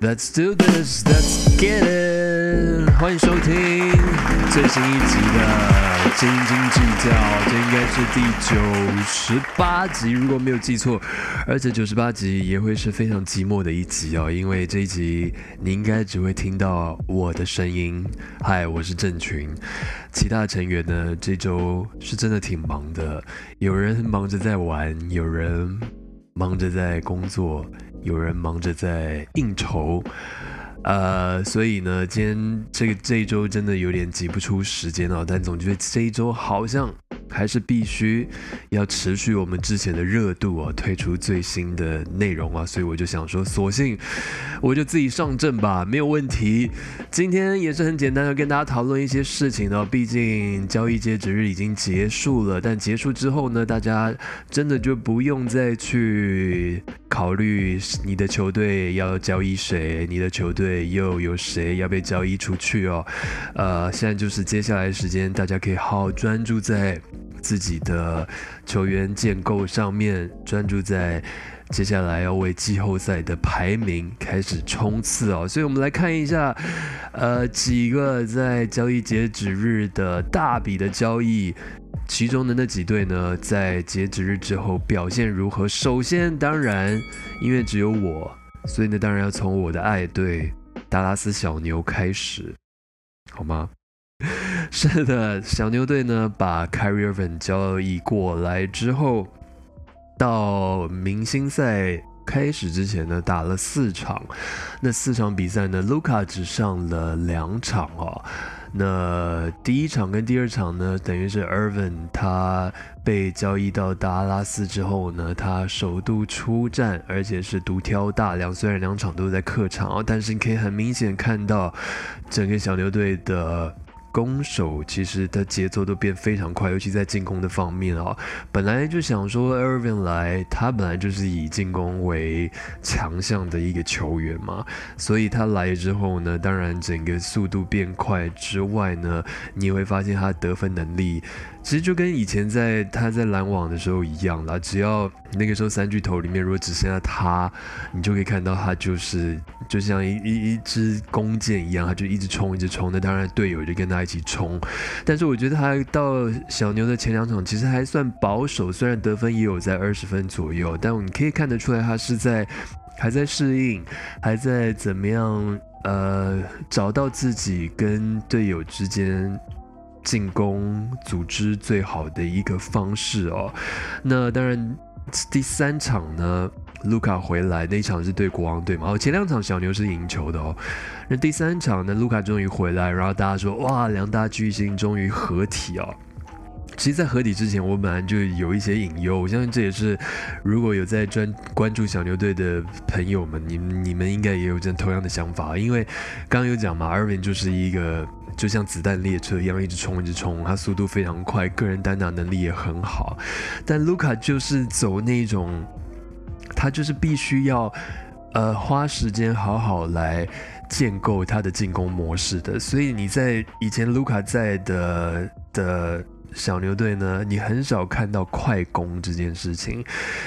[0.00, 2.88] Let's do this, let's get it！
[3.00, 3.90] 欢迎收听
[4.48, 5.42] 最新一集的
[6.20, 7.10] 《斤斤计较》，
[7.50, 8.54] 这应该是第九
[9.02, 11.00] 十八集，如果没有记错。
[11.48, 18.06] 而且九十八集也会是非常寂寞的一集哦，因为这一集你应该只会听到我的声音。
[18.42, 19.50] 嗨，我是郑群，
[20.12, 23.20] 其他成员呢，这周是真的挺忙的，
[23.58, 25.76] 有人忙着在玩，有人
[26.34, 27.66] 忙着在工作。
[28.08, 30.02] 有人忙着在应酬，
[30.82, 35.22] 呃，所以呢，今天这个这一周真的有点挤不出时间哦。
[35.28, 36.90] 但总觉得这一周好像。
[37.30, 38.28] 还是必须
[38.70, 43.98] 要持续我们之前的热度啊，推出最新的内容啊，所以我就想说，索性
[44.60, 46.70] 我就自己上阵吧，没有问题。
[47.10, 54.14] 今天也是很简单的跟大家讨论一些事情哦，毕竟交易截止日已经结束了，但结束之后呢，大家
[54.50, 63.04] 真的就不用再去考虑你的球队要交易谁，你的球队又有谁要被交易出去哦。
[63.54, 67.00] 呃，现在就是接下来时间，大家可以好好专注在。
[67.42, 68.26] 自己的
[68.66, 71.22] 球员建构上面专注在
[71.70, 76.56] 接下来要为季后赛的排名开始冲刺哦，所以我们来看一下，
[77.12, 81.54] 呃，几个在交易截止日的大笔的交易，
[82.06, 85.68] 其中的那几队呢，在截止日之后表现如何？
[85.68, 86.98] 首先，当然，
[87.42, 88.34] 因为只有我，
[88.66, 90.50] 所以呢，当然要从我的爱队
[90.88, 92.54] 达拉斯小牛开始，
[93.30, 93.68] 好吗？
[94.70, 99.28] 是的，小牛队呢把 Kyrie Irving 交易过来之后，
[100.18, 104.20] 到明星赛开始之前呢打了四场，
[104.80, 108.24] 那四场比赛呢，卢卡只上了两场哦。
[108.72, 112.72] 那第一场跟第二场呢，等于是 Irvin 他
[113.04, 118.52] 被交易到达拉斯之后呢，他首度出战，而且是独挑大梁。
[118.52, 121.72] 虽然两场都在客场但是你可以很明显看到
[122.28, 123.74] 整个小牛队的。
[124.18, 128.16] 攻守其实的节奏都变非常快，尤其在进攻的方面啊。
[128.50, 132.50] 本来就想说 Irving 来，他本来就是以进攻为
[132.82, 139.22] 强项的一个球员嘛，所以他来之后呢，当然整个速度变快之外呢，
[139.54, 141.22] 你会发现他得分能力。
[141.60, 147.52] 其实就跟以前在他在篮网的时候一样啦，只要那个时候三巨头里面如果只剩下他，
[147.92, 152.90] 你就可以看到他就是就像一一一支弓箭一样，他就一直冲一直冲。
[152.90, 154.58] 那当然队友就跟他起冲。
[155.04, 162.48] 但是我觉得他到小牛的前两场其实还算保守，虽然得分也有在二十分左右，但你可以看得出来他是在
[162.98, 163.84] 还在适应，
[164.22, 169.38] 还在怎么样呃找到自己跟队友之间。
[170.04, 173.52] 进攻组织最好的一个方式哦，
[174.02, 174.76] 那当然
[175.30, 176.50] 第三场呢，
[176.84, 180.56] 卢卡回来那场是对国王队嘛，哦前两场小牛是赢球的哦，
[181.08, 185.94] 那第三场呢，卢卡终于回来，然后大家说哇，两大巨星终于合体哦。
[186.76, 189.18] 其实，在合体之前，我本来就有一些隐忧。
[189.18, 189.98] 我相信这也是，
[190.44, 195.58] 如果有在专关注小牛队的朋友们，你们你们应该也有这同样的想法。
[195.58, 195.82] 因为
[196.28, 198.06] 刚刚有讲嘛，阿文就是一个
[198.36, 203.18] 就像子弹列车一样，一直冲，一直冲，他速度非常快，个人单打能力也很好。
[203.66, 205.64] 但卢卡就是走那种，
[206.58, 207.72] 他就是必须要
[208.34, 210.26] 呃花时间好好来
[210.68, 212.58] 建构他的进攻模式的。
[212.58, 216.04] 所以你在以前卢卡在的的。
[216.34, 219.82] 小牛队呢，你很少看到快攻这件事情。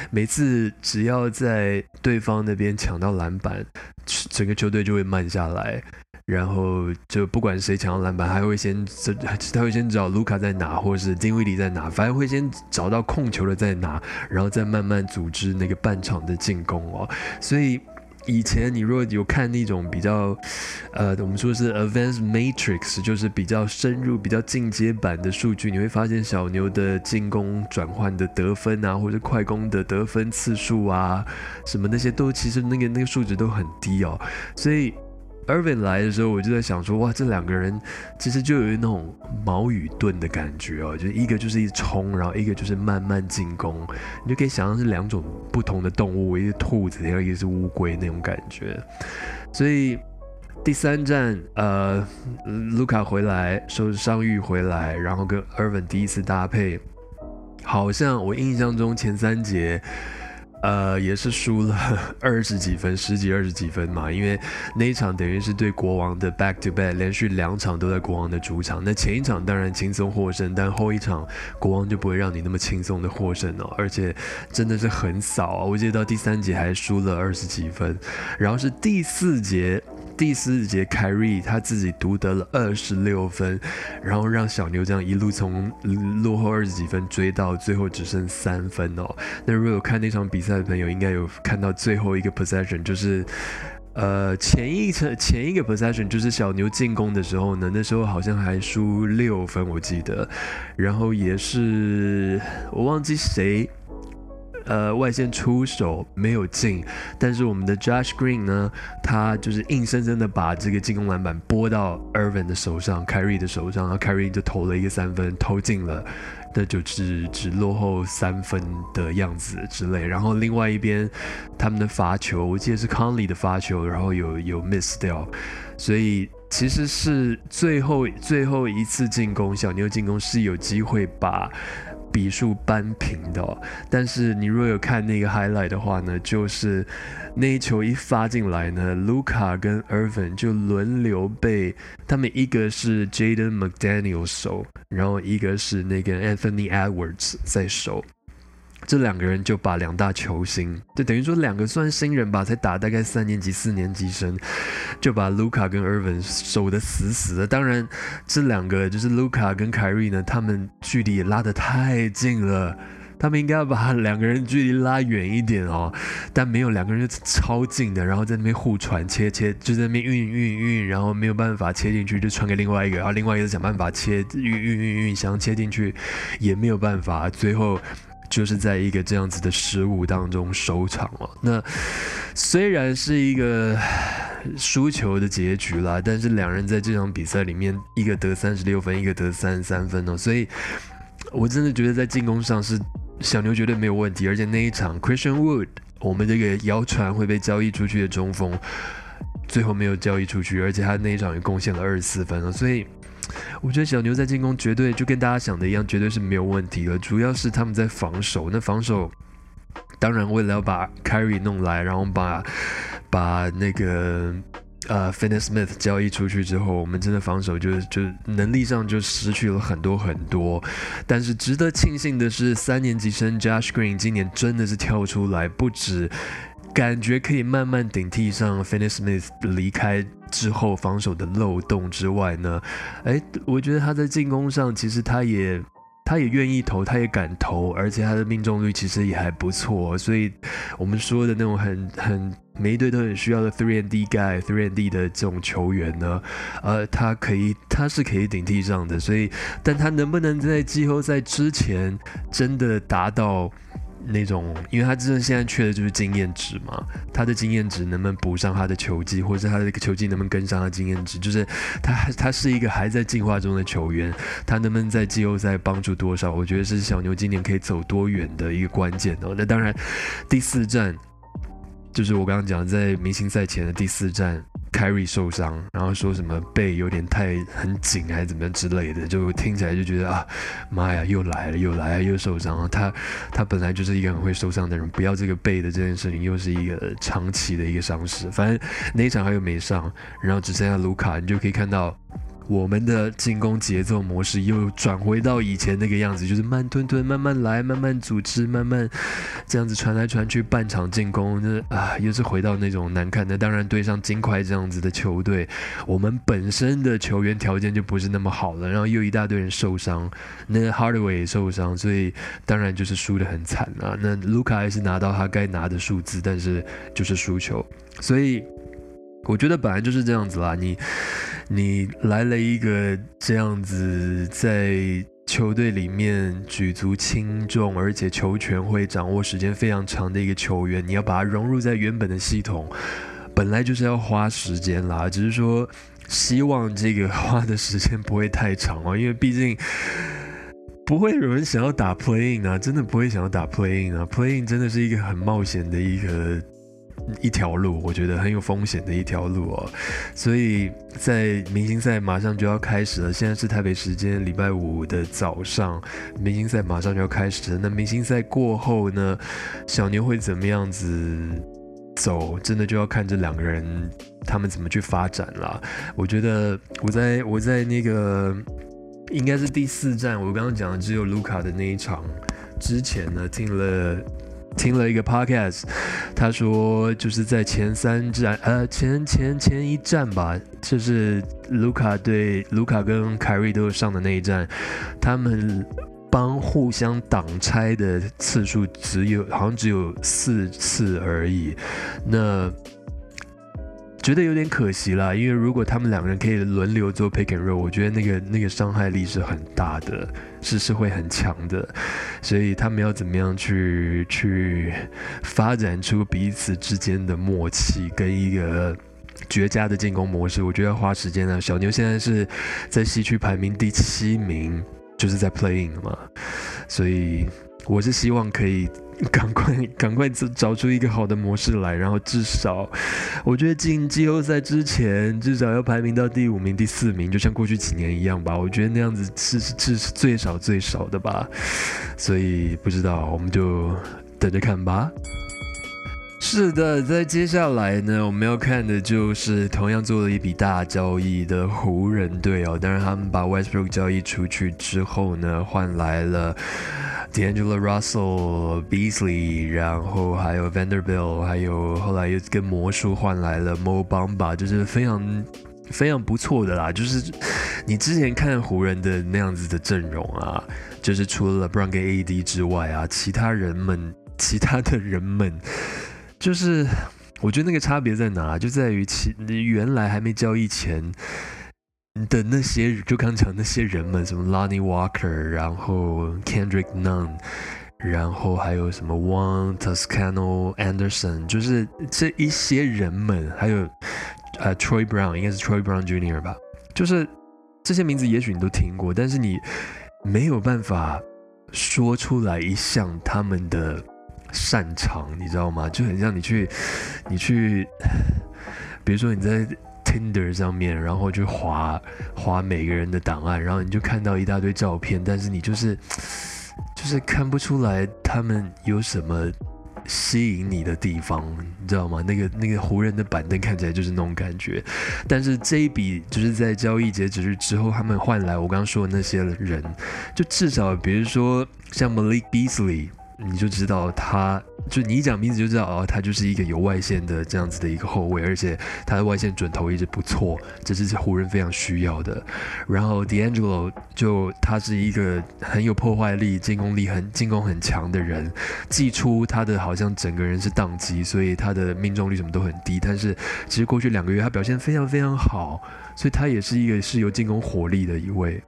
[0.10, 3.64] 每次只要在对方那边抢到篮板，
[4.06, 5.82] 整个球队就会慢下来，
[6.32, 8.86] 然后就不管谁抢篮板，还会先
[9.54, 17.10] 他会先找卢卡在哪，或者是丁威迪在哪，反正会先找到控球的在哪，然后再慢慢组织那个半场的进攻哦。
[17.40, 17.80] 所以。
[18.28, 20.38] 以前你如果有看那种比较，
[20.94, 31.26] 呃，我们说是 Advanced Matrix，就是比较深入、比较进阶版的数据，你会发现小牛的进攻转换的得分啊，或者快攻的得分次数啊，
[31.66, 34.22] 什么那些都其实那个那个数值都很低哦，
[34.56, 34.94] 所以。
[35.48, 37.80] Irving 来的时候，我就在想说，哇，这两个人
[38.20, 39.14] 其实就有那种
[39.46, 43.76] 矛与盾的感觉哦，就是一个就是一冲，然后一个就是慢慢进攻，
[44.24, 48.80] 你就可以想象是两种不同的动物，一个兔子，然后一个是乌龟那种感觉。
[49.52, 49.98] 所以
[50.64, 52.08] 第三站，呃，
[52.78, 56.80] 卢卡回来，受伤愈回来，然后跟 Irving 第一次搭配，
[57.64, 59.82] 好像我印象中前三节。
[60.62, 61.76] 呃，也是输了
[62.22, 64.12] 二十几分，十几二十几分嘛。
[64.12, 64.40] 因为
[64.76, 68.84] 那一场等于是对国王的 back to back，连续两场都在国王的主场。
[68.84, 71.28] 那前一场当然轻松获胜，但后一场
[71.60, 73.74] 国王就不会让你那么轻松的获胜哦。
[73.78, 74.16] 而且
[74.52, 77.98] 真的是很少啊，我记得到第三节还输了二十几分，
[78.38, 79.82] 然后是第四节。
[80.18, 83.60] 第四节，凯瑞他自己独得了二十六分，
[84.04, 85.72] 然后让小牛这样一路从
[86.24, 89.16] 落后二十几分追到最后只剩三分哦。
[89.46, 93.26] 那如果有看那场比赛的朋友，应该有看到最后一个 possession，就是
[93.94, 100.28] 呃前一层前一个 possession，就是小牛进攻的时候呢，那时候好像还输六分，我记得，
[100.76, 102.40] 然后也是
[102.72, 103.68] 我忘记谁。
[104.72, 106.82] 呃，外线出手没有进，
[107.20, 108.72] 但是我们的 Josh Green 呢，
[109.04, 116.02] 他就是硬生生的把这个进攻篮板拨到 Irvin 的手上，Carry 的手上，然后 Carry 就投了一个三分，投进了，
[116.56, 118.64] 那就只只落后三分
[118.94, 120.08] 的样子之类。
[120.08, 121.10] 然后另外一边
[121.58, 125.28] 他们的罚球，我记得是 Conley 的罚球，然后有有 miss 掉，
[125.76, 131.52] 所以其实是最后最后一次进攻，小牛进攻是有机会把。
[132.12, 136.86] 笔数扳平的，但是你若有看那个 highlight 的话呢，就是
[137.34, 141.76] 那一球一发进来呢，卢卡跟 Irvin 就轮流被
[142.08, 148.04] 他们一个是 Jaden McDaniel 守，然后一个是那个 Anthony Edwards 在守。
[148.88, 154.38] 这两个人就把两大球星，就等于说两个算新人吧，才打大概三年级、四年级生，
[155.00, 157.48] 就把卢卡跟 Irvin 守得死死的。
[157.48, 157.88] 当然，
[158.26, 162.76] 这两个就是卢卡跟凯瑞呢，他们距离也拉得太近了，
[163.20, 165.94] 他们应该要把两个人距离拉远一点哦。
[166.34, 175.94] 但没有，两个人就超近的，然后在那边互传切切，就在那边运运运，然后没有办法切进去，就传给另外一个，然后另外一个想办法切运运运运，想切进去
[176.40, 177.80] 也没有办法，最后。
[178.32, 181.30] 就是在一个这样子的失误当中收场了。
[181.42, 181.62] 那
[182.34, 183.78] 虽然是一个
[184.58, 190.18] 输球的结局啦，但是两人在这场比赛里面，一个得三十六分，一个得三十三分哦。
[190.18, 190.48] 所以
[191.34, 192.80] 我真的觉得在进攻上是
[193.20, 194.30] 小牛绝对没有问题。
[194.30, 195.68] 而且那一场 Christian Wood，
[196.00, 198.58] 我们这个谣传会被交易出去的中锋，
[199.48, 202.52] 最后没有交易出去，而且他那一场也贡献了二十四分了。
[202.52, 202.88] 所以。
[203.62, 206.98] 我觉得小牛在进攻绝对就跟大家想的一样，绝对是没有问题的。
[207.00, 209.12] 主要是他们在防守，那防守
[210.00, 212.44] 当然为了要把 Carry 弄来，然后把
[213.10, 214.34] 把那个
[214.88, 220.62] 呃 f i n n s Smith 交易出去之后，我们真的防守就就能力上就失去了很多很多。
[221.06, 226.10] 但是值得庆幸的是，三年级生 Josh Green 今年真的是跳出来，不止。
[226.74, 232.62] 感觉可以慢慢顶替上 f i n n s Smith 离开之后防守的漏洞之外呢，
[233.04, 235.62] 哎，我觉得他在进攻上其实他也
[236.06, 239.98] 他也愿意投，他也敢投，而且他的命中率其实也还不错。
[239.98, 240.32] 所以
[240.78, 246.22] 我们说的那种很很每一队都很需要的 three and D guy three and D 的这种球员呢，
[246.64, 249.00] 呃，他可以他是可以顶替上的。
[249.00, 249.30] 所以，
[249.62, 252.00] 但他能不能在季后赛之前
[252.32, 253.52] 真的达到？
[254.06, 261.46] 那种，因为他真的现在缺的就是经验值嘛，他的经验值能不能补上他的球技，或者是他的球技能不能跟上他经验值，就是
[261.82, 264.14] 他他是一个还在进化中的球员，
[264.46, 269.36] 他能不能在季后赛帮助多少，我觉得是小牛今年可以走多远的一个关键哦。
[269.38, 269.74] 那当然，
[270.28, 270.96] 第四站
[271.94, 274.44] 就是我刚刚讲在明星赛前的第四站。
[274.72, 280.26] Carry 受伤，然后说什么背有点太很紧还是怎么样之类的，就听起来就觉得啊，
[280.70, 282.68] 妈呀，又来了，又来了，又受伤。
[282.70, 282.92] 他
[283.32, 288.32] 他本来就是一个很会受伤的人，不要这个背的这件事情又是一个长期的一个伤势。
[288.32, 288.60] 反正
[288.94, 289.92] 那一场他又没上，
[290.24, 291.96] 然后只剩下卢卡，你就可以看到。
[292.52, 298.90] 我们的进攻节奏模式又转回到以前那个样子，就是慢吞吞、慢慢来、慢慢组织、慢慢
[299.48, 303.38] 这样子传来传去，半场进攻，那啊，又是回到那种难看的。
[303.38, 305.48] 当然，对上金块这样子的球队，
[305.88, 310.12] 我们本身的球员条件就不是那么好了，然后又一大堆人受伤，
[310.46, 312.14] 那 Hardaway 也受伤，所以
[312.46, 313.98] 当然就是输得很惨啊。
[314.02, 316.62] 那卢卡还是拿到他该拿的数字，但是
[316.94, 317.66] 就是输球，
[318.02, 318.44] 所以。
[319.26, 320.76] 我觉得本来就是这样子啦，你
[321.48, 324.76] 你来了一个这样子在
[325.28, 332.68] 球队里面举足轻重，而且球权会掌握时间非常长的一个球员，你要把它融入在原本的系统，
[333.36, 335.08] 本来就是要花时间啦。
[335.08, 335.70] 只是说
[336.08, 339.56] 希望这个花的时间不会太长哦，因为毕竟
[340.86, 346.42] 不会有人想要打 playing 啊，真的不会想要打 playing 啊，playing 真的是一个很冒险的一个。
[347.20, 349.70] 一条路，我觉得很有风险的一条路哦。
[350.16, 355.82] 所以在明星赛马上就要开始了，现在是台北时间礼拜五的早上，
[356.20, 357.60] 明星赛马上就要开始了。
[357.62, 359.18] 那明星赛过后呢，
[359.68, 360.88] 小牛会怎么样子
[361.96, 363.90] 走，真的就要看这两个人
[364.26, 365.62] 他们怎么去发展了。
[365.96, 368.36] 我觉得我在我在那个
[369.12, 372.04] 应该是第四站，我刚刚讲的只有卢卡的那一场
[372.60, 373.98] 之前呢，听了。
[374.58, 375.64] 听了一个 podcast，
[376.16, 384.48] 他说就是在前三站，呃，前前前一站吧，就是卢卡对卢卡跟凯瑞都上的那一站，
[385.00, 385.66] 他们
[386.12, 391.56] 帮互相挡拆的次数只有好像只有四次而已，
[392.06, 392.52] 那。
[394.02, 400.08] 觉得有点可惜啦，因为如果他们两个人可以轮流做 pick and roll，我觉得那个那个伤害力是很大的，
[400.42, 401.68] 是是会很强的，
[402.20, 404.74] 所以他们要怎么样去去
[405.22, 408.76] 发展出彼此之间的默契跟一个
[409.30, 411.40] 绝佳的进攻模式，我觉得要花时间啊。
[411.40, 412.28] 小牛现在是
[412.70, 414.64] 在西区排名第七名，
[414.98, 415.96] 就是在 playing 嘛，
[416.68, 417.28] 所以
[417.66, 418.70] 我是希望可以。
[419.12, 422.70] 赶快，赶快找找出一个好的模式来，然后至少，
[423.26, 428.38] 我觉得进季后赛之前，至少要排名到第五名、第四名，就像过去几年一样吧。
[428.38, 431.28] 我觉得那样子是是是最少最少的吧。
[431.98, 433.76] 所以不知道，我们就
[434.20, 434.92] 等着看吧。
[436.20, 442.56] 是的，在接下来呢，我们要看的就是同样做了一笔大交易的湖人队哦。
[442.62, 446.36] 当然，他们把 Westbrook 交易出去之后呢，换来了。
[447.12, 455.24] D'Angelo Russell、Beasley，然后还有 Vanderbilt，还有后来又跟魔术换来了 Mo Bamba，就是非常
[455.70, 456.72] 非常不错的啦。
[456.72, 457.12] 就是
[457.66, 460.42] 你之前看湖人的那样子的阵容啊，
[460.82, 465.38] 就是除了 Brown 跟 A D 之外啊，其他人们其他的人们，
[466.18, 466.66] 就是
[467.20, 470.92] 我觉得那个差别在哪，就在于其原来还没交易前。
[472.10, 477.10] 的那些就刚讲那些人们，什么 Lonnie Walker，然后 Kendrick Nunn，
[477.78, 483.70] 然后还有什么 One Toscano Anderson，就是这一些人们，还有
[484.40, 486.22] 呃 Troy Brown，应该是 Troy Brown Jr.
[486.22, 486.34] 吧，
[486.74, 487.06] 就是
[487.62, 489.38] 这些名字也许你都听过，但是你
[490.02, 490.98] 没有办法
[491.52, 493.84] 说出来一项他们的
[494.32, 495.68] 擅长，你知道吗？
[495.68, 496.48] 就很像你去
[497.10, 497.68] 你去，
[498.86, 499.46] 比如说你在。
[499.92, 501.82] Tinder 上面，然后就划
[502.16, 505.78] 划每个人的档案，然后你就看到一大堆照片，但是你就是
[506.74, 509.30] 就是看不出来他们有什么
[509.86, 511.22] 吸引你的地方，
[511.60, 512.02] 你知道吗？
[512.08, 514.64] 那个那个湖人的板凳看起来就是那种感觉，
[515.10, 519.62] 但是这一笔就是在交易截止日之后，他们换来我刚刚说的那些人，
[520.16, 522.88] 就至少比如说像 Malik Beasley。
[523.24, 532.24] 你就知道他，就你一讲名字就知道哦，他就是一个有外线的这样子的一个后卫，而且他的外线准头一直不错，这是湖人非常需要的。
[532.68, 538.32] 然后 D'Angelo 就他是一个很有破坏力、进攻力很进攻很强的人，
[538.70, 542.80] 寄出他的好像整个人是宕机，所以他的命中率什么都很低。
[542.80, 543.16] 但是
[543.48, 545.62] 其实过去两个月他表现非常非常好，
[545.96, 548.42] 所以他也是一个是有进攻火力的一位。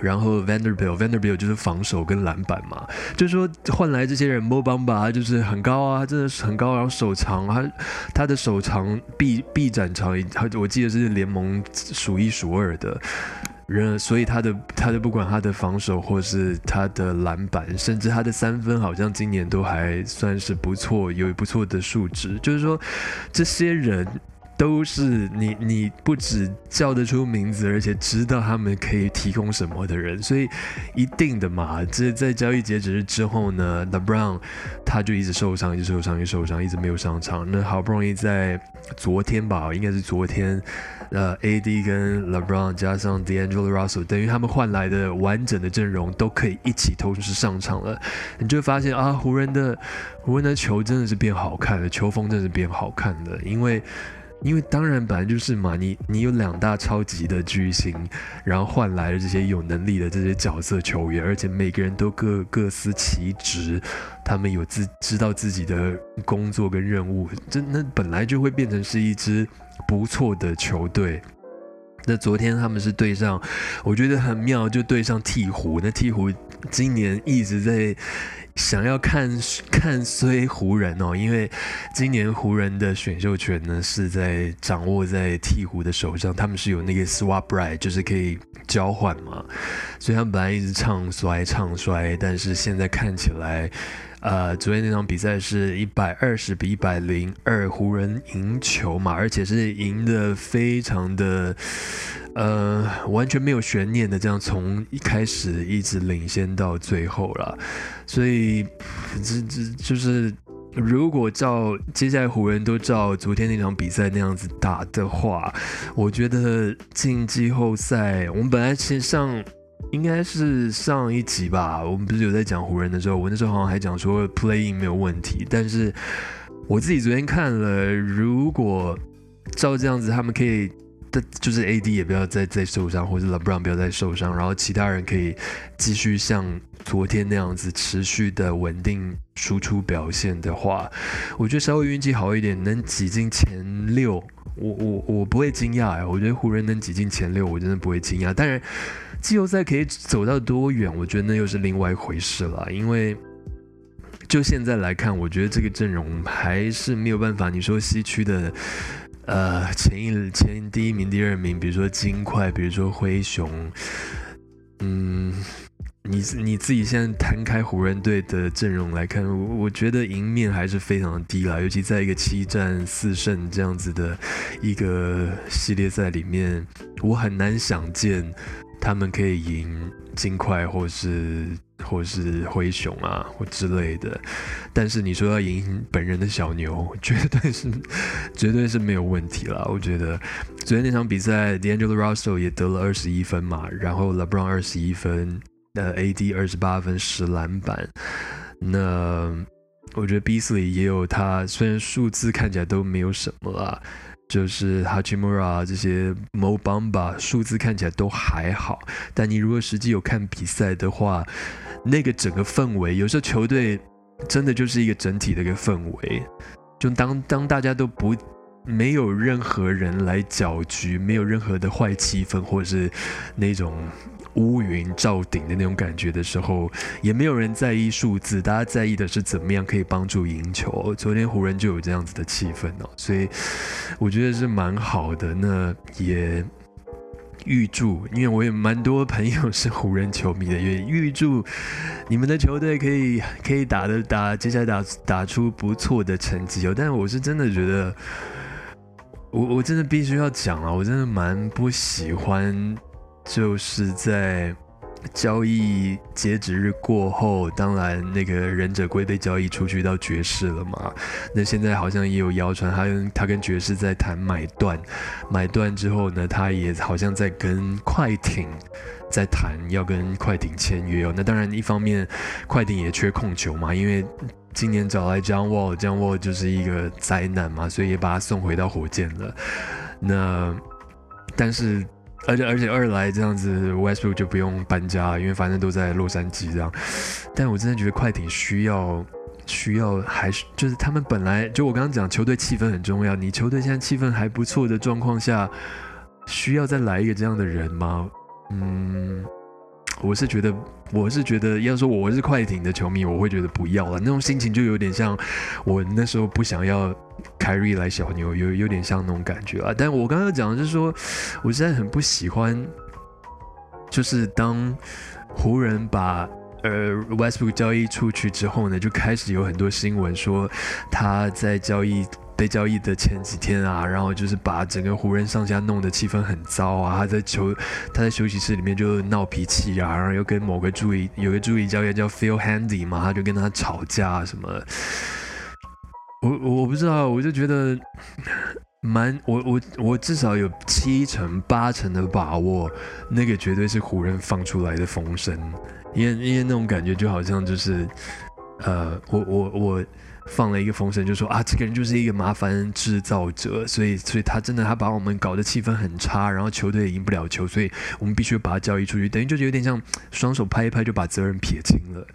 [0.00, 7.72] 然后 Vanderbilt，Vanderbilt 就是防守跟篮板嘛，就是说换来这些人，Mo Bamba 就是很高啊，真的是很高，然后手长，他
[8.14, 13.00] 他的手长臂臂展长，他我记得是联盟数一数二的
[13.66, 22.80] 人，所以他的他的不管他的防守或是他的篮板，甚至他的三分，好像今年都还算是不错，有不错的数值，就是说
[23.32, 24.06] 这些人。
[24.58, 30.48] 都是你，你不只叫得出名字，而且知道他们可以提供什么的人，所以
[30.96, 31.84] 一定的嘛。
[31.84, 34.40] 这在交易截止日之后呢，LeBron
[34.84, 37.48] 他就一直受伤，一直受伤，一直受伤，一直没有上场。
[37.48, 38.60] 那好不容易在
[38.96, 40.60] 昨天吧，应该是昨天，
[41.10, 47.96] 呃，AD 跟 LeBron 加上 D'Angelo Russell，等于他们换来的完整的阵容都可以一起同时上场了。
[48.40, 49.78] 你就发现啊，湖人的
[50.22, 53.80] 湖人的球真的是变好看了，球风真的是变好看了，因为。
[54.42, 57.94] 因为当然本来就是嘛，你你有两大超级的巨星，
[58.44, 63.80] 然后换来了这些有能力的这些角色球员，而且每个人都各各司其职，
[64.24, 69.46] 他们有自知道自己的工作跟任务，这那本来就会变成是一支
[69.86, 71.20] 不错的球队。
[72.08, 73.40] 那昨天他们是对上，
[73.84, 75.78] 我觉得很妙，就对上鹈鹕。
[75.80, 76.34] 那鹈鹕
[76.70, 77.94] 今年一直在。
[78.56, 79.30] 想要看
[79.70, 81.48] 看衰湖人哦，因为
[81.94, 88.36] 今年湖人的选秀权呢是在掌握在鹈鹕的手上，他们是有那个 swap right，就是可以
[88.66, 89.44] 交换嘛，
[90.00, 93.70] 所以他们本来一直唱衰唱衰，但是现在看起来，
[94.20, 101.54] 呃，昨天那场比赛是一百二十比一百零二，湖人赢球嘛，而且是赢的非常的，
[102.34, 107.56] 呃，完全没有悬念的，这样从一开始一直领先到最后了。
[108.06, 108.64] 所以，
[109.22, 110.34] 这这就是，
[110.74, 115.54] 如果照接下来湖人都照昨天那场比赛那样子打的话，
[115.94, 119.44] 我觉得进季后赛，我们本来先上。
[119.90, 125.92] 应该是上一集吧，我们不是有在讲湖人的时候，我那时候好像还讲说 playing 没有问题，但是
[126.66, 128.98] 我自己昨天看了，如果
[129.56, 130.68] 照这样子，他们可以
[131.10, 135.34] 的，就是 AD 也不要再再受伤，或者 LeBron 不要再受伤，然后其他人可以
[135.78, 136.44] 继续像
[136.84, 140.90] 昨天那样子持续的稳定输出表现的话，
[141.38, 144.22] 我觉得稍微运气好一点，能挤进前六，
[144.56, 148.60] 我我我不会惊讶哎，我觉得湖人能挤进前六，我真的不会惊讶，当然。
[149.20, 150.94] 季后赛可以走到多远？
[150.96, 152.66] 我觉得那又是另外一回事了。
[152.70, 153.16] 因为
[154.28, 157.50] 就现在来看，我觉得这个阵容还是没有办法。
[157.50, 158.52] 你说西区的，
[159.26, 163.50] 呃，前一前第一名、第二名，比如说金块，比如说灰熊，
[164.80, 165.32] 嗯，
[166.02, 171.60] 你你自己现在摊开湖人队的阵容来看，我我觉得赢面还是非常低了。
[171.60, 174.16] 尤其在一个七战四胜这样子的
[174.62, 176.66] 一个系列赛里面，
[177.02, 178.32] 我很难想见。
[178.80, 181.46] 他们可以赢金块，或是
[181.84, 184.20] 或是灰熊啊，或之类的。
[184.72, 187.68] 但是你说要赢本人的小牛，绝对是
[188.34, 189.68] 绝对是没有问题了。
[189.70, 190.18] 我觉得
[190.64, 195.40] 昨天那场比赛，D'Angelo Russell 也得了二十一分嘛，然后 LeBron 二十一分，
[195.74, 197.88] 呃，AD 二十八分十篮板。
[198.60, 199.32] 那
[199.94, 203.80] 我觉得 Beasley 也有他，虽然数字看起来都没有什么啦。
[204.28, 208.78] 就是哈奇莫拉这些 Mo Bamba 数字看起来都还好，
[209.14, 211.26] 但你如果实际有看比赛的话，
[211.84, 213.80] 那个整个氛围，有时候球队
[214.28, 216.22] 真的就是一个整体的一个氛围。
[216.78, 218.14] 就当当大家都不
[218.64, 222.90] 没有任何人来搅局，没有任何的坏气氛，或者是
[223.34, 223.74] 那种。
[224.34, 226.70] 乌云罩顶的那种感觉的时候，
[227.02, 230.94] 也没有人在意数字，大家在意的是怎么样可以帮助赢球。
[230.96, 233.28] 昨天湖人就有这样子的气氛哦，所以
[233.98, 235.34] 我觉得是蛮好的。
[235.34, 236.44] 那也
[237.46, 241.44] 预祝，因为我也蛮多朋友是湖人球迷的，也预祝
[242.06, 246.74] 你们的球队可以可以打的打，接下来打打出不错的成绩哦。
[246.76, 247.94] 但我是真的觉得，
[249.30, 252.76] 我我真的必须要讲啊，我真的蛮不喜欢。
[253.28, 254.54] 就是在
[255.12, 260.92] 交易截止日过后，当然那个忍者龟被交易出去到爵士了嘛。
[261.34, 264.80] 那现在好像也有谣传，他跟他跟爵士在谈买断，
[265.30, 268.48] 买断之后呢，他也好像在跟快艇
[269.10, 271.12] 在谈要跟快艇签约哦。
[271.14, 272.08] 那当然一方面
[272.46, 274.04] 快艇也缺控球嘛，因为
[274.54, 279.34] 今年找来 John Wall，John Wall 就是一个灾难嘛，所以也把他送回到火箭了。
[280.00, 280.56] 那
[281.36, 281.86] 但是。
[282.26, 286.70] 而且而且二来这样子，Westbrook 就不用搬家，因为反正都在洛杉矶这样。
[287.34, 289.04] 但我真的觉得快艇需要
[289.46, 295.48] 需要还是就是他们本来就我刚刚讲球队气氛很重要，你球队现在气氛还不错的状况下，
[296.26, 298.10] 需要再来一个这样的人吗？
[298.50, 299.24] 嗯。
[300.00, 300.54] 我是觉得，
[300.92, 303.98] 我是觉得，要说我是快艇的球迷，我会觉得不要了。
[303.98, 305.18] 那种心情就有点像
[305.64, 306.94] 我那时候不想要
[307.38, 309.74] 凯瑞来小牛，有有点像那种感觉啊。
[309.76, 310.94] 但我刚刚讲的是说，
[311.42, 312.64] 我现在很不喜欢，
[313.90, 314.76] 就是当
[315.28, 316.28] 湖人把
[316.62, 320.50] 呃 Westbrook 交易出去之后呢，就开始有很多新闻说
[320.90, 322.06] 他在交易。
[322.38, 326.96] 被交易的前几天啊，然后就是把整个湖人上下弄得气氛很糟啊。
[326.96, 327.52] 他在球
[327.92, 334.48] 他在休息室里面就闹脾气啊，然后又跟某个助理有个助理教练叫 Phil Handy 嘛，他就跟他吵架什么。
[336.22, 337.76] 我我不知道，我就觉得
[338.82, 342.70] 蛮我我我至少有七成八成的把握，
[343.10, 345.36] 那个绝对是湖人放出来的风声，
[345.94, 347.86] 因为因为那种感觉就好像就是
[348.60, 349.84] 呃，我我我。
[350.30, 362.06] 放了一个风声，就说啊，这个人就是一个麻烦制造者，所以，所以他真的他把我们搞得气氛很差，然后球队也赢不了球，所以我们必须把他交易出去，等于就是有点像双手拍一拍就把责任撇清了。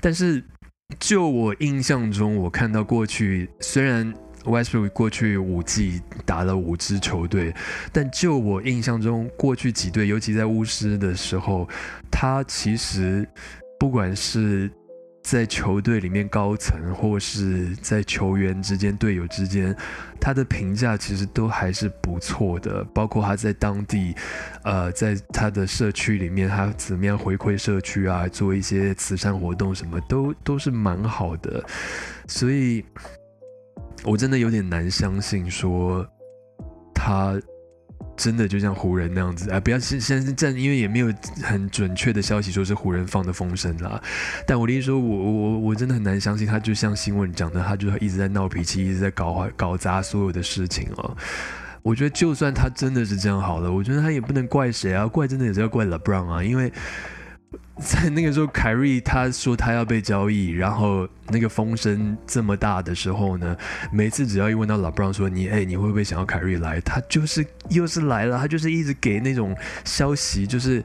[0.00, 0.40] 但是
[1.00, 4.14] 就我印象中，我看到过去虽然
[4.46, 7.54] Westbrook 过去五季打了五支球队，
[7.92, 11.68] 但就我印象中过去几队，尤其在巫师的时候，
[12.10, 13.28] 他其实
[13.78, 14.70] 不管是
[15.22, 19.76] 在球队里面高层或是在球员之间、队友之间，
[20.20, 22.84] 他的评价其实都还是不错的。
[22.94, 24.14] 包括他在当地，
[24.62, 31.64] 呃，在他的社区里面，他怎么样回馈社区啊，做一些慈善活动，什么都都是蛮好的。
[32.28, 32.84] 所以，
[34.04, 36.06] 我真的有点难相信说
[36.94, 37.40] 他。
[38.16, 39.60] 真的就像湖人那样子啊！
[39.60, 44.02] 不要现现在这样，因为也没有很准确的消息说是湖人放的风声啦。
[44.46, 51.14] 但我的意思说，我我我真的很难相信他就像新闻讲的，他就一直在闹脾气，一直在搞搞砸所有的事情哦。
[51.82, 56.72] 我觉得就算他真的是这样好了，我觉得他也不能怪谁啊，怪真的也是要怪 LeBron 啊，因为。
[57.80, 63.56] 在那个时候，凯瑞他说他要被交易，然后那个风声这么大的时候呢，
[63.92, 70.82] 每次只要一问到老布朗说你哎你会不会想要凯瑞来，他就是又是来了，他就是一直给那种消息，就是。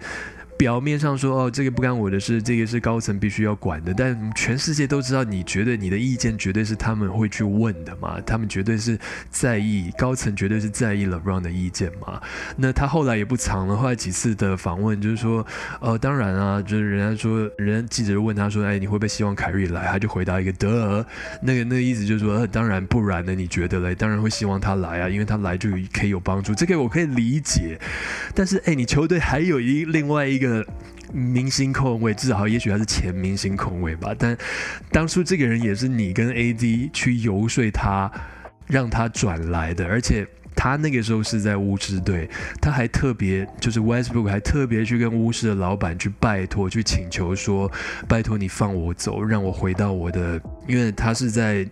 [0.57, 3.93] 表面上说哦，这个不干我的事，这个是高层必须要管的。
[3.93, 8.19] 但全世界都知道，你觉得你的意见绝对是他们会去问的嘛？
[8.25, 8.97] 他们绝对是
[9.29, 12.21] 在意，高层绝对是在意 LeBron 的意见嘛？
[12.55, 15.45] 那他后来也不藏了，后来几次的访问就是说，
[15.79, 19.85] 呃，当然啊，就是人家说，人家记者问他说，哎，你会不会希望凯瑞来？
[19.87, 21.05] 他就回答一个得，
[21.41, 23.33] 那个那个意思就是说，当然，不然呢？
[23.33, 23.95] 你觉得嘞？
[23.95, 27.79] 当然会希望他来啊，因为他来就可以有帮助，这个我可以理解。
[28.35, 30.65] 但是，哎，你球队还有一另外一个。
[31.13, 34.15] 明星控卫，至少也许他是前明星控卫吧。
[34.17, 34.38] 但
[34.93, 38.10] 当初这个人也是你跟 AD 去游说他，
[38.65, 39.86] 让他转来的。
[39.86, 40.25] 而且
[40.56, 42.30] 他那个时候是在巫师队，
[42.62, 47.69] 他还特别就是 Westbrook 还特别去跟巫师的老板去拜托、去请求说
[48.08, 51.67] ：“拜托你放我走，让我回到我的，因为他是在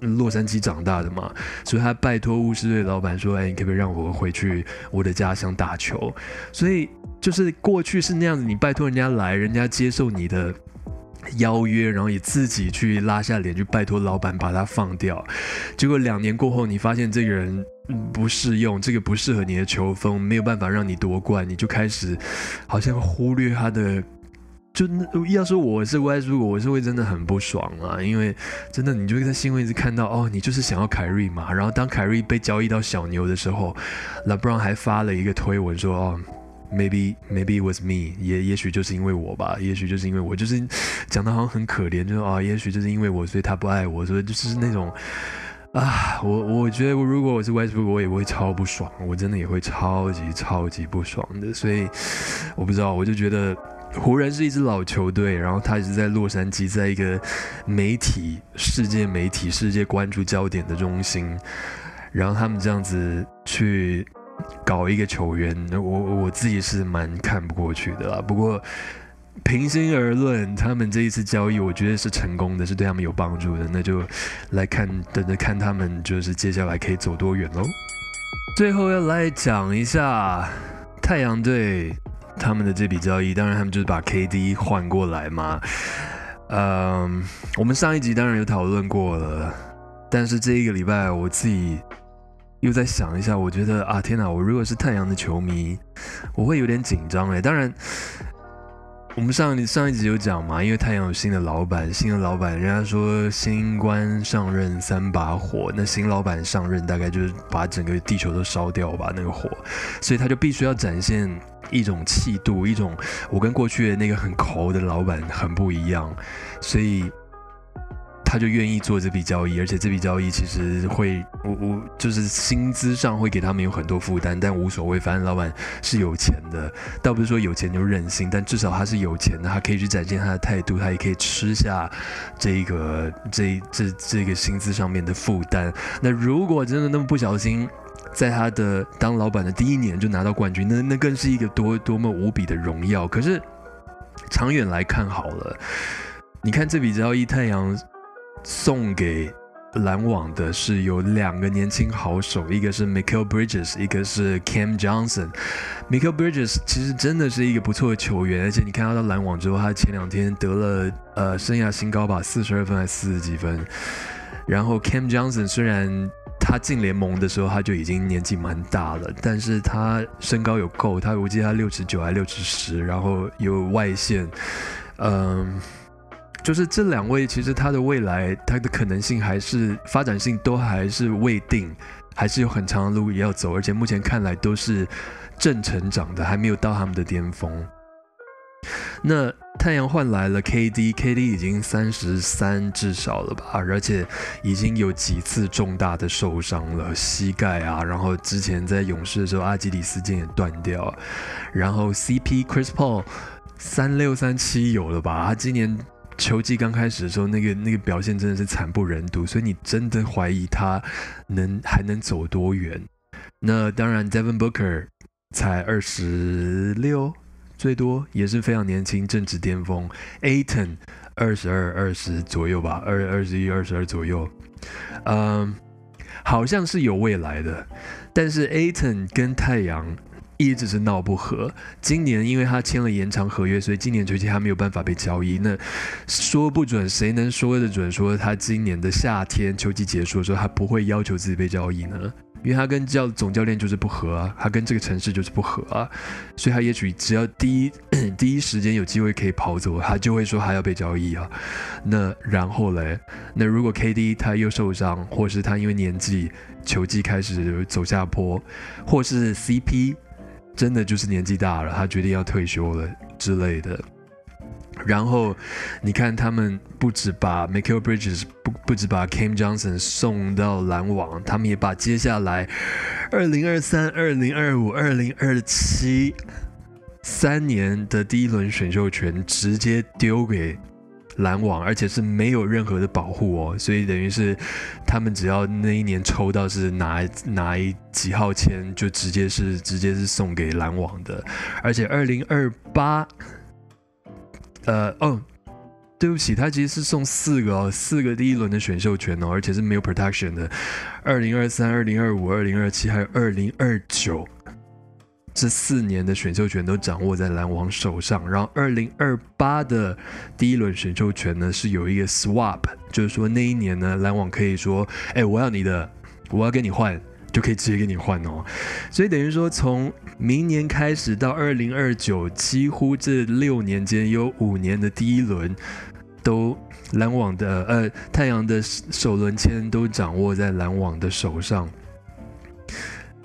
[0.00, 6.12] 洛杉矶长大的嘛，所以他拜托巫师队老板说：‘哎，你可不可以让我回去我的家乡打球？’
[6.50, 6.88] 所以。
[7.22, 10.52] 就是过去是那样子，你拜托人家来，人家接受你的
[11.38, 15.24] 邀约，然后也自己去拉下脸去拜托老板把他放掉。
[15.76, 17.64] 结果两年过后，你发现这个人
[18.12, 22.18] 不适用，这个不适合你的球风，没有办法让你夺冠，你就开始
[22.66, 24.02] 好像忽略他的。
[24.74, 24.88] 就
[25.28, 28.34] 要说我是 Y，如果我是会真的很不爽啊，因为
[28.72, 31.52] 真的你就在新闻一直看到哦，你就是想要凯瑞嘛。
[31.52, 33.76] 然后当凯瑞被交易到小牛的时候
[34.26, 36.20] ，LeBron 还发了一个推文说哦。
[36.74, 40.58] Maybe maybe was me，也也许就是因为我吧，也许就是因为我，就是
[41.06, 44.90] 讲的好像很可怜，就说啊，也许就是因为我，所以他不爱我，所以就是那种
[45.72, 51.86] 啊，我我觉得我如果我是 Westbrook，我也会超不爽，我真的也会超级超级不爽的，所以
[52.56, 53.54] 我不知道，我就觉得
[53.92, 57.20] 湖人是一支老球队，然后他一直在洛杉矶，在一个
[57.66, 61.38] 媒体世界媒体世界关注焦点的中心，
[62.12, 64.06] 然后他们这样子去。
[64.64, 68.20] 搞一个球员，我我自己是蛮看不过去的啦。
[68.20, 68.62] 不过
[69.42, 73.66] 平心而论，他们这一次交易，我觉得是成功的，是对他们有帮助的。
[73.72, 74.02] 那就
[74.50, 77.62] 来看，等着看他们就是接下来可以走多远喽。
[78.56, 80.48] 最后要来讲一下
[81.00, 81.96] 太阳队
[82.36, 85.60] 他们的这笔交易，当然他们就是把 KD 换过来嘛。
[86.48, 87.24] 嗯，
[87.56, 89.54] 我们上一集当然有讨论过了，
[90.10, 91.78] 但是这一个礼拜我自己。
[92.62, 94.30] 又在想一下，我觉得啊，天哪！
[94.30, 95.76] 我如果是太阳的球迷，
[96.36, 97.42] 我会有点紧张哎。
[97.42, 97.74] 当然，
[99.16, 109.50] 我们上上一集有讲嘛，因为太阳有新的老板，新的老板，人家说新官上任三把火，那新老板上任大概就是把整个地球都烧掉吧，那个火，
[110.00, 111.28] 所以他就必须要展现
[111.72, 112.96] 一种气度，一种
[113.28, 116.14] 我跟过去的那个很抠的老板很不一样，
[116.60, 117.10] 所以。
[118.32, 131.90] 他就愿意做这笔交易，而且这笔交易其实会，我我就是薪资上会给他们有很多负担，但无所谓，反正老板是有钱的，倒不是说有钱就任性，但至少他是有钱的，他可以去展现他的态度，他也可以吃下
[132.38, 135.70] 这个这这这个薪资上面的负担。
[136.00, 137.68] 那如果真的那么不小心，
[138.14, 143.06] 在他的当老板的第一年就拿到冠军，那那更是一个多多么无比的荣耀。
[143.06, 143.38] 可是
[144.30, 145.54] 长远来看，好了，
[146.40, 147.78] 你看这笔交易，太阳。
[148.44, 149.32] 送给
[149.76, 155.30] 篮网的是有两个年轻好手，一个是 Michael Bridges，一个是 Cam Johnson。
[155.90, 163.64] Michael Bridges 其实真的是一个不错的球员，而且你看他到篮网之后，他前两天得了呃生涯新高吧，四十二分还是四十几分。
[164.46, 174.28] 然后 Cam Johnson 虽然他进联盟的时候他就已经年纪蛮大了，但是他身高有够，他我记得他六尺九还六尺十，然后有外线，
[174.98, 175.58] 嗯。
[176.42, 181.74] 就是这两位，其实他的未来，他的可能性还是发展性都还是未定，
[182.14, 184.86] 还是有很长的路要走，而且目前看来都是
[185.38, 187.50] 正成长的，还没有到他们的巅峰。
[189.04, 194.06] 那太阳换来了 KD，KD 已经三十三至少了吧，而且
[194.42, 200.94] 已经有几次重大的受伤了，膝盖啊，然后之前在勇士的时候阿基里斯腱也断掉，
[201.52, 203.04] 然后 CP Chris Paul
[203.58, 205.76] 三六三七有了吧，他今年
[206.18, 210.82] 球季刚开始的时候那个那个表现真的是惨不忍睹，所以你真的怀疑他
[211.26, 212.80] 能还能走多远？
[213.40, 214.86] 那当然，Devin Booker
[215.34, 217.12] 才二十六。
[217.58, 219.88] 最多也是非常年轻，正值巅峰。
[220.22, 220.78] Aton
[221.14, 224.28] 二十二、二十左右吧，二二十一、二十二左右，
[225.04, 225.54] 嗯，
[226.24, 227.64] 好像是有未来的。
[228.12, 229.96] 但是 Aton 跟太阳
[230.46, 231.52] 一直是闹不和。
[231.80, 235.38] 今年因为他签了延长合约，所以今年球季他没有办法被交易。
[235.38, 235.56] 那
[236.06, 237.90] 说不准，谁能说得准？
[237.90, 242.12] 说他今年的夏天球季结束的时候，他不会要求自己被交易呢？
[242.42, 245.88] 因为他跟教总教练就是不合啊，他跟这个城市就是不合啊，
[246.36, 247.72] 所以他也许只要第一
[248.18, 251.30] 第一时间有机会可以跑走，他就会说他要被交易啊。
[251.84, 252.98] 那然后嘞，
[253.32, 256.32] 那如果 KD 他又受伤，或是他因为年纪
[256.64, 258.42] 球技开始走下坡，
[258.84, 259.94] 或是 CP
[260.54, 262.88] 真的就是年纪大了，他决定要退休了
[263.18, 263.78] 之类的。
[264.86, 265.36] 然后，
[265.82, 272.48] 你看他们不止把 Michael Bridges 不不止把 Cam Johnson 送到篮网，他们也把接下来
[273.10, 276.14] 二零二三、二零二五、二零二七
[277.02, 280.58] 三年的第一轮选秀权直接丢给
[281.16, 283.58] 篮网，而且是没有任何的保护哦。
[283.58, 284.36] 所以等于是
[284.86, 291.24] 他们只要那一年抽到是哪哪一几号签，就直接是直接是送给篮网的，
[291.62, 293.06] 而且二零二八。
[294.64, 295.20] 呃哦，
[295.98, 300.48] 对不起，他其实是送四个哦，四个第一轮的选秀权哦，而且是没有 protection 的。
[301.02, 304.24] 二零二三、二零二五、二零二七还有二零二九，
[305.34, 308.28] 这四年的选秀权都掌握在篮网手上。
[308.30, 309.96] 然后二零二八的
[310.36, 315.90] 第一轮选秀权呢是有一个 swap，就是说那一年呢篮网可以说，哎，我要你的，
[316.30, 317.00] 我要跟你换。
[317.32, 318.44] 就可以直接跟你换哦，
[318.90, 325.56] 所以等于说从明年开始到二零二九，几乎这六年间有五年的第一轮
[326.22, 326.54] 都
[326.92, 331.66] 篮网的呃太阳的首轮签都掌握在篮网的手上。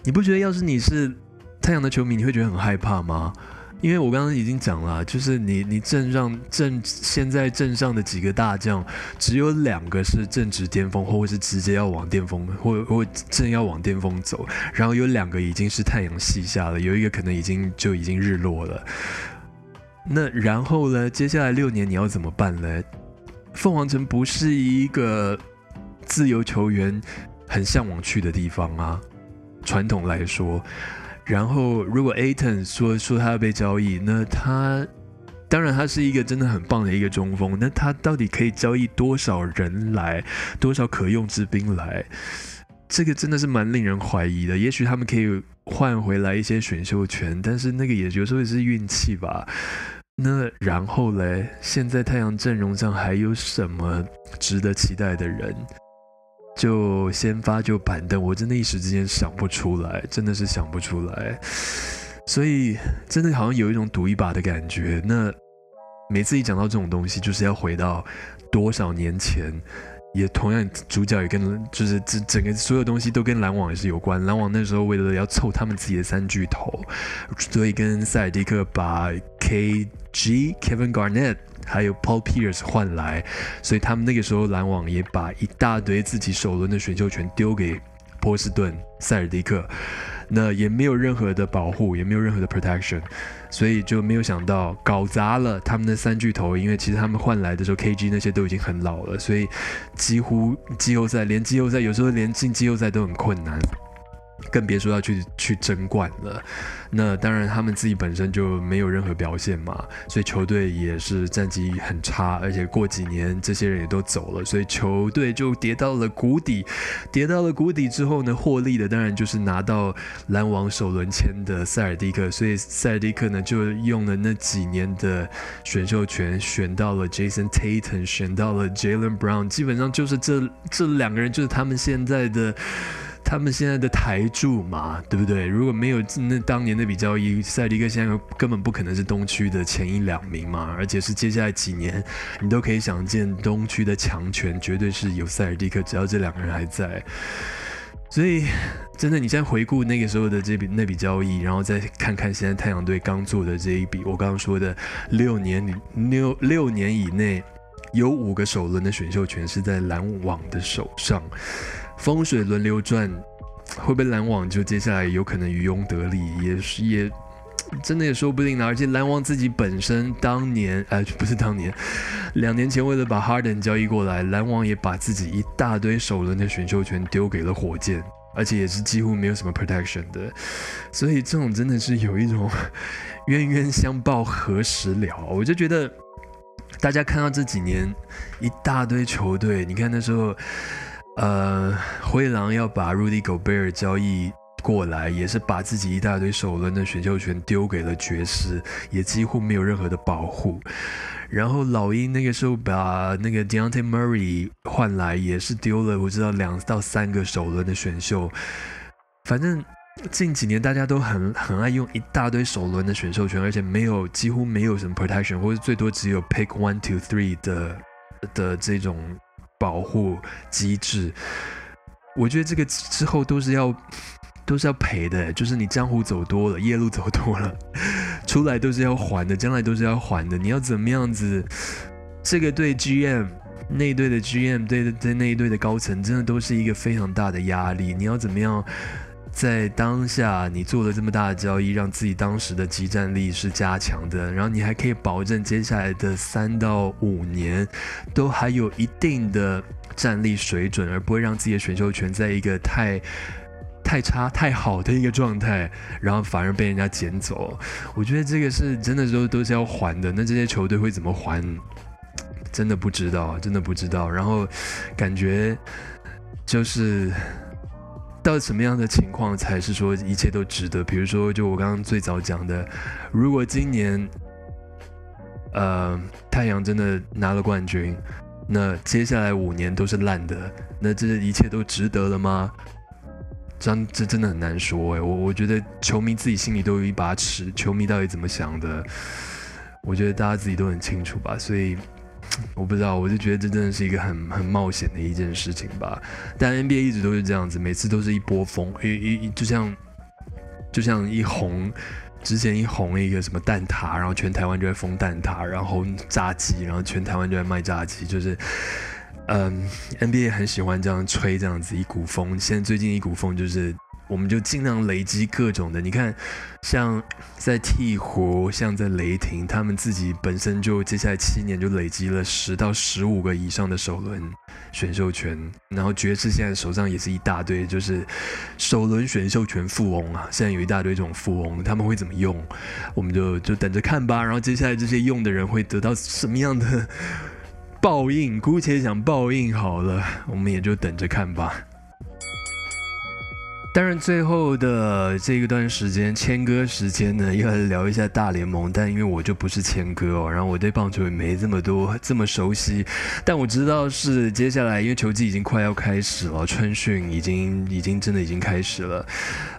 [0.05, 1.13] 你不觉得要是你是
[1.61, 3.33] 太阳的球迷，你会觉得很害怕吗？
[3.79, 8.83] 因为我刚刚已经讲了，就是你你镇上镇现在镇上的几个大将，
[9.19, 18.83] 只有两个是正值巅峰，或者是直接要往巅峰，或或正要往巅峰走，然后有两个已经是太阳西下了，有一个可能已经就已经日落了。
[20.09, 21.07] 那然后呢？
[21.07, 22.81] 接下来六年你要怎么办呢？
[23.53, 25.37] 凤凰城不是一个
[26.03, 26.99] 自由球员
[27.47, 28.99] 很向往去的地方啊，
[29.63, 30.59] 传统来说。
[31.27, 34.87] 然后，如果 Aton 说说他要被交易，那他
[35.49, 40.23] 当然他是一个真的很棒的一个中锋，那他到底可以交易多少人来，
[40.57, 42.05] 多少可用之兵来？
[42.87, 44.57] 这个真的是蛮令人怀疑的。
[44.57, 49.45] 也许他们可以换回来一些选秀权，但是那个也有时候也是运气吧。
[50.15, 54.01] 那然后嘞，现在太阳阵容上还有什么
[54.39, 55.53] 值得期待的人？
[56.57, 61.39] 就先发就板凳，我真的一时之间想不出来，真的是想不出来，
[62.25, 62.75] 所以
[63.07, 64.99] 真的好像有一种赌一把的感觉。
[65.05, 65.31] 那
[66.09, 68.03] 每次一讲到这种东西，就是要回到
[68.51, 69.53] 多少年前，
[70.13, 74.25] 也同样主角也跟就是这整个所有东西都跟篮网也是有关。
[74.25, 76.83] 篮网那时候为了要凑他们自己的三巨头，
[77.37, 81.37] 所以跟塞尔迪克把 KG Kevin Garnett。
[81.67, 83.23] 还有 Paul Pierce 换来，
[83.61, 87.79] 所以他们那个时候篮网也把一大堆自己首轮的选秀权丢给
[88.19, 89.63] 波士顿塞尔迪克，
[90.27, 93.01] 那也没有任何的保护，也没有任何的 protection，
[93.49, 99.47] 所以就没有想到搞砸了他们的三巨头，因为其实他们换来的时候 KG 那些都已经很老了，所以
[99.95, 103.59] 几乎季后赛连季后赛有时候连进季后赛都很困难。
[104.51, 106.41] 更别说要去去争冠了。
[106.89, 112.39] 那当然，他们自己本身就没有任何表现嘛，所以球队也是战绩很差。
[112.41, 116.65] 而且过几年，这些人也都走了，所以球队就跌到了谷底。
[117.11, 119.93] 跌到了谷底之后呢，获利的当然就是拿到
[120.27, 122.31] 篮网首轮签的塞尔蒂克。
[122.31, 125.29] 所以塞尔蒂克呢，就用了那几年的
[125.65, 129.49] 选秀权，选到了 Jason Tatum，选到了 Jalen Brown。
[129.49, 132.55] 基本上就是这这两个人，就是他们现在的。
[133.29, 135.45] 他们现在的台柱嘛，对不对？
[135.45, 140.73] 如果没有那当年那笔交易，塞迪克现在根本不可能是东区的前一两名嘛。
[140.77, 142.01] 而且是接下来几年，
[142.39, 147.03] 你都可以想见，东区的强权绝对是有塞尔蒂克，只要这两个人还在。
[148.09, 148.45] 所以，
[148.97, 154.73] 真的，你现在回顾那个时候的这笔那笔交易，然后再看看现在太阳队刚做的这一笔，我刚刚说的
[155.09, 155.75] 六年里
[156.09, 157.43] 六六年以内
[157.91, 161.21] 有五个首轮的选秀权是在篮网的手上，
[161.97, 163.11] 风水轮流转，
[163.77, 167.11] 会不会篮网就接下来有可能渔翁得利，也是也
[167.83, 168.65] 真的也说不定呢。
[168.65, 171.73] 而且篮网自己本身当年，哎，不是当年，
[172.35, 178.03] 两年前为了把 Harden 交易过来，篮网也把自己一大堆首轮的选秀权丢给了火箭。
[178.35, 180.31] 而且也是几乎没有什么 protection 的，
[180.91, 182.47] 所以这种真的是有一种
[183.25, 185.25] 冤冤相报何时了。
[185.27, 185.91] 我就觉得
[186.79, 187.91] 大家看到这几年
[188.39, 190.35] 一大堆球队，你看那时候，
[191.17, 200.59] 呃，灰狼要把 Rudy Gobert 交易过来，也是把自己一大堆首轮的选秀权丢给了爵士，也几乎没有任何的保护。
[201.27, 208.31] 然后老鹰那个时候把那个 Deontay Murray 换来，也是丢了我知道两到三个首轮的选秀。
[209.25, 209.63] 反正
[210.11, 217.75] 近几年大家都很很爱用一大堆首轮的选秀权，而且没有几乎没有什么 protection，或者最多只有 pick one two three 的
[218.35, 218.95] 的这种
[219.57, 220.17] 保护
[220.49, 221.13] 机制。
[222.15, 223.75] 我觉得这个之后都是要。
[224.45, 227.53] 都是要赔的，就是你江湖走多了，夜路走多了，
[228.25, 230.37] 出来都是要还的，将来都是要还的。
[230.37, 231.43] 你要怎么样子？
[232.23, 233.27] 这个对 GM
[233.69, 237.93] 那一队的 GM 对对那一队的高层，真的都是一个非常大的压力。
[237.93, 238.63] 你要怎么样
[239.37, 247.67] 在当下你做了这么大的交易，让自己当时的集战力是加强的，然后你还可以保证接下来的三到五年
[248.15, 249.63] 都还有一定的
[249.95, 252.99] 战力水准，而不会让自己的选秀权在一个太。
[253.83, 255.71] 太差太好的一个状态，
[256.01, 257.57] 然后反而被人家捡走，
[257.95, 260.11] 我觉得这个是真的都都是要还的。
[260.11, 261.41] 那这些球队会怎么还？
[262.51, 264.09] 真的不知道，真的不知道。
[264.09, 264.45] 然后
[264.97, 265.57] 感觉
[266.45, 267.13] 就是
[268.27, 270.83] 到什么样的情况才是说一切都值得？
[270.83, 272.67] 比如说，就我刚刚最早讲的，
[273.09, 274.05] 如果今年
[275.53, 275.97] 呃
[276.29, 277.95] 太阳真的拿了冠军，
[278.45, 282.51] 那接下来五年都是烂的，那这一切都值得了吗？
[283.59, 288.83] 真这真的很难说哎，我我觉得球迷自己心里都有一把尺，球迷到底怎么想的，
[289.83, 291.37] 我觉得大家自己都很清楚吧。
[291.39, 291.77] 所以
[292.53, 296.01] 我不知道，我就觉得这真的是一个很很冒险的一件事情吧。
[296.37, 299.75] 但 NBA 一直都是这样子，每次都是一波风，一一就像
[300.71, 301.71] 就像一红，
[302.23, 308.37] 之前一红一个什么蛋挞，然后全台湾就在封蛋挞，然后炸鸡，然后全台湾就在卖炸鸡，就是。
[309.29, 309.69] 嗯
[309.99, 312.39] ，NBA 很喜欢这样吹这样子一股风。
[312.39, 313.75] 现在最近一股风就是，
[314.07, 315.81] 我们就尽量累积各种的。
[315.81, 316.13] 你看，
[316.61, 317.01] 像
[317.37, 324.21] 在鹈鹕，像在雷霆，他们自己本身就接下来七年就累积了十到十五个以上的首轮
[324.71, 325.37] 选秀权。
[325.69, 328.05] 然后爵士现在手上也是一大堆，就是
[328.57, 330.27] 首轮选秀权富翁啊。
[330.31, 332.41] 现在有一大堆这种富翁，他们会怎么用？
[332.93, 334.23] 我们就就等着看吧。
[334.23, 336.87] 然后接下来这些用的人会得到什么样的？
[337.79, 341.53] 报应，姑且讲报应好了，我们也就等着看吧。
[343.73, 348.71] 当然，最后的这一段时间，签哥时间呢，要来聊一下大联盟。
[348.73, 352.83] 但因为我就不是签哥哦，然后我对棒球也没这么多这么熟悉。
[353.23, 359.05] 但我知道是接下来，因为球季已经快要开始了，春训已经已经真的已经开始了。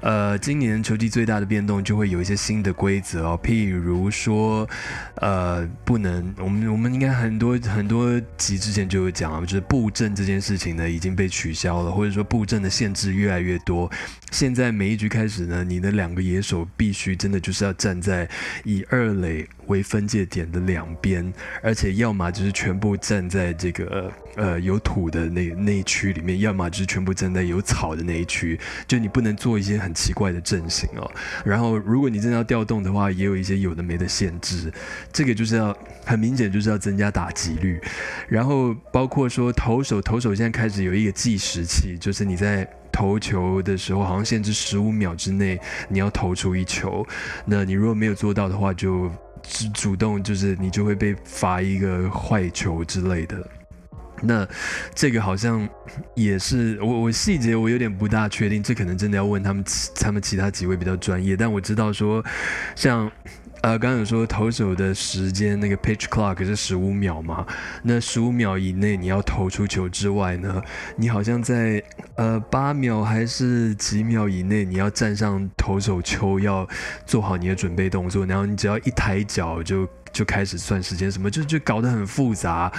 [0.00, 4.68] 呃，今年球季最大的变动就会有一些新的规则哦，譬如说，
[5.16, 13.88] 呃，不能，我们我们应该很多很多集之前就有讲啊，就是布阵这件事情呢已经被取消了，或者说布阵的限制越来越多。
[14.30, 18.28] 现在每一局开始呢，你的两个野手必须真的就是要站在
[18.62, 31.10] 以二垒为分界点的两边，而且要么就是全部站在这个呃有土的那那一区里面，要么就是全部站在有草的那一区，就你不能做一些很奇怪的阵型哦。
[31.42, 34.70] 然后如果你真的要调动的话，也有一些有的没的限制，
[35.10, 37.80] 这个就是要很明显就是要增加打击率，
[38.28, 42.68] 然后包括说投手，投手现在开始有一个计时器，就是你在。
[42.98, 45.56] 投球的时候好像限制十五秒之内
[45.88, 47.06] 你要投出一球，
[47.44, 49.08] 那你如果没有做到的话，就
[49.44, 53.36] 主主动就是你就会被罚一个坏球之类的。
[54.20, 54.44] 那
[54.96, 55.68] 这个好像
[56.16, 61.36] 也是我我细节我有点不大确定，这可能真的要问他们他们其他几位比较专业。
[61.36, 62.24] 但我知道说，
[62.74, 63.08] 像
[63.62, 67.46] 呃，刚刚有说投手的时间那个 pitch clock 是十五秒嘛？
[67.82, 70.62] 那十五秒以内你要投出球之外呢，
[70.96, 71.82] 你好像在
[72.16, 76.66] 呃八秒还是几秒以内你要站上投手丘，要
[77.04, 79.88] 做好你的准备动作，然后你只要一抬脚就。
[80.12, 82.72] 就开始算时间，什么就就搞得很复杂。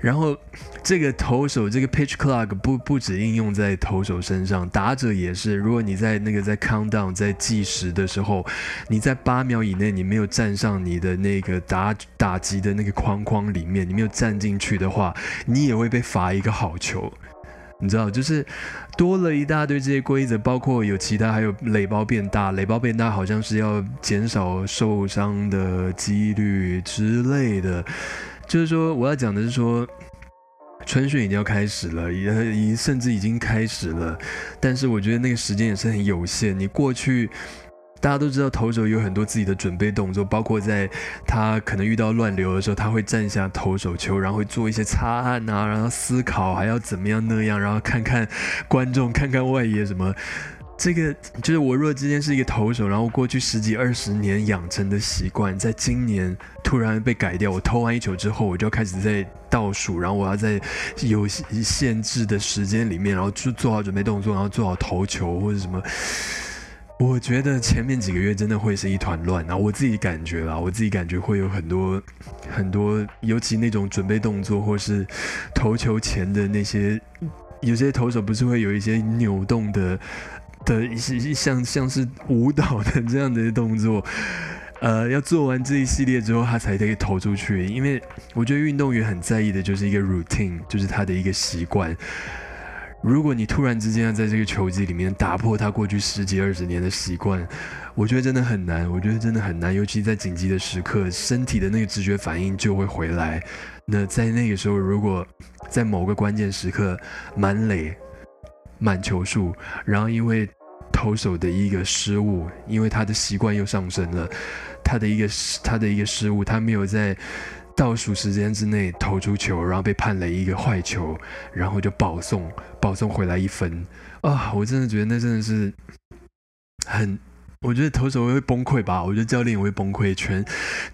[0.00, 0.36] 然后
[0.82, 5.54] 这个投手这个 pitch clock 不不止应用在投手身上，打者也是。
[5.54, 8.46] 如果你在那个在 countdown 在计时的时候，
[8.88, 15.14] 你在八秒以内你没有站上你的那个打打击的那个框框里面，你没有站进去的话，
[15.46, 17.12] 你也会被罚一个好球。
[17.78, 18.44] 你知道，就是
[18.96, 27.84] 多了一大堆这些规则，包括有其他，还有垒包变大，垒包变大好像是要减少受伤的几率之类的。
[28.46, 29.86] 就是说，我要讲的是说，
[30.86, 34.18] 春训已经要开始了，也已甚至已经开始了，
[34.60, 36.58] 但是我觉得那个时间也是很有限。
[36.58, 37.28] 你过去。
[38.00, 40.88] 大家都知道，投手有很多自己的准备动作，包括在
[41.26, 48.28] 他可能遇到乱流的时候，他会站下投手球，然后会做一些擦汗啊，然后思考还要怎么样那样，然后看看
[48.68, 50.14] 观众，看看外野什么。
[50.78, 51.10] 这个
[51.42, 57.50] 就是我若之前是一个投手，然后过去十几二十年养成的习惯，在今年突然被改掉。
[57.50, 60.60] 我投完一球之后，我就要开始在倒数，然后我要在
[61.00, 65.82] 有限制的时间里面，然后去做好准备动作，然后做好投球或者什么。
[66.98, 72.02] 我觉得前面几个月真的会是一团乱，然后我自己感觉啦，我自己感觉会有很多
[72.50, 75.06] 很多，尤其那种准备动作或是
[75.54, 76.98] 投球前的那些，
[77.60, 79.98] 有些投手不是会有一些扭动的
[80.64, 84.02] 的一些像像是舞蹈的这样的动作，
[84.80, 87.66] 呃，要做完这一系列之后，他才可以投出去。
[87.66, 91.94] 因为我觉得运动员很在意的就是一个 routine，就是他的一个习惯。
[93.02, 97.46] 如果你突然之间要在这个球季里面打破他过去十几二十年的习惯，
[97.94, 98.90] 我觉得真的很难。
[98.90, 103.40] 我觉得真的很难，尤其在紧急的时刻，身体的那个直觉反应就会回来。
[103.84, 105.24] 那在那个时候，如果
[105.68, 106.98] 在某个关键时刻
[107.36, 107.94] 满垒、
[108.78, 110.48] 满球数，然后因为
[110.92, 114.28] 投手的一个失误，因为他的习惯又上升了，
[114.82, 115.28] 他的一个
[115.62, 117.16] 他的一个失误，他没有在。
[117.76, 121.16] 倒数时间之内投出球，然后被判了一个坏球，
[121.52, 122.50] 然后就保送，
[122.80, 123.86] 保送回来一分
[124.22, 124.52] 啊！
[124.54, 125.72] 我真的觉得那真的是
[126.86, 127.18] 很。
[127.62, 130.44] 我觉得投手会崩溃吧，我觉得教练也会崩溃，全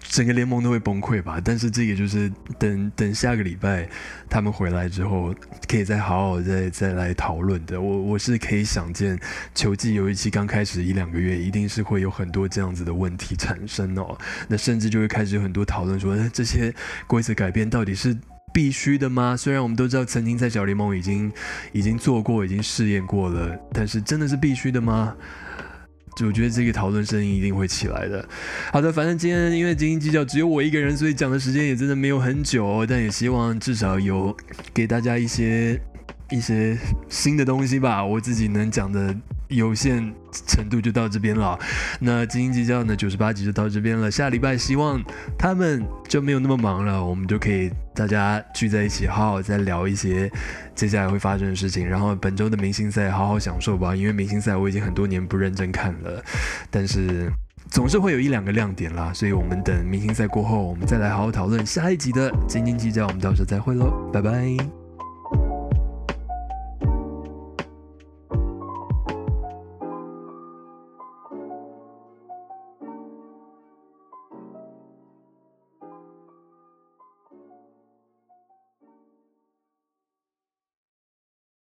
[0.01, 1.39] 整个联盟都会崩溃吧。
[1.43, 3.87] 但是这个就是等等下个礼拜
[4.29, 5.35] 他们回来之后，
[5.67, 7.79] 可以再好好再再来讨论的。
[7.79, 9.19] 我我是可以想见，
[9.53, 14.17] 球季有一期刚开始一两个月，一定是会有很多这样子的问题产生哦。
[14.47, 16.73] 那甚至就会开始有很多讨论说，这些
[17.07, 18.17] 规则改变到底是
[18.53, 19.35] 必须的吗？
[19.35, 21.31] 虽然我们都知道曾经在小联盟已经
[21.73, 25.15] 已经做过，已经试验过了，但是真的是必须的吗？
[26.15, 28.27] 就我觉得这个讨论声音一定会起来的。
[28.71, 34.35] 好的，反正今天因为斤斤计较只有我一个人，所以讲的时间也真的没有很久，但也希望至少有
[34.73, 35.79] 给大家一些
[36.31, 36.77] 一些
[37.09, 38.03] 新的东西吧。
[38.03, 39.15] 我自己能讲的。
[39.55, 40.13] 有限
[40.47, 41.57] 程度就到这边了，
[41.99, 42.95] 那斤斤计较呢？
[42.95, 44.09] 九十八集就到这边了。
[44.09, 45.01] 下礼拜希望
[45.37, 50.31] 他们就没有那么忙了，我们就可以大家聚在一起，好好再聊一些
[50.75, 51.87] 接下来会发生的事情。
[51.87, 56.23] 然后本周的明星赛好好享受吧，因为明星赛我已经很多年不认真看了，
[56.69, 57.31] 但是
[57.69, 59.11] 总是会有一两个亮点啦。
[59.13, 63.05] 所以我们等明星赛过后，我们再来好好讨论下一集的斤斤计较。
[63.07, 64.82] 我们到时候再会喽，拜拜。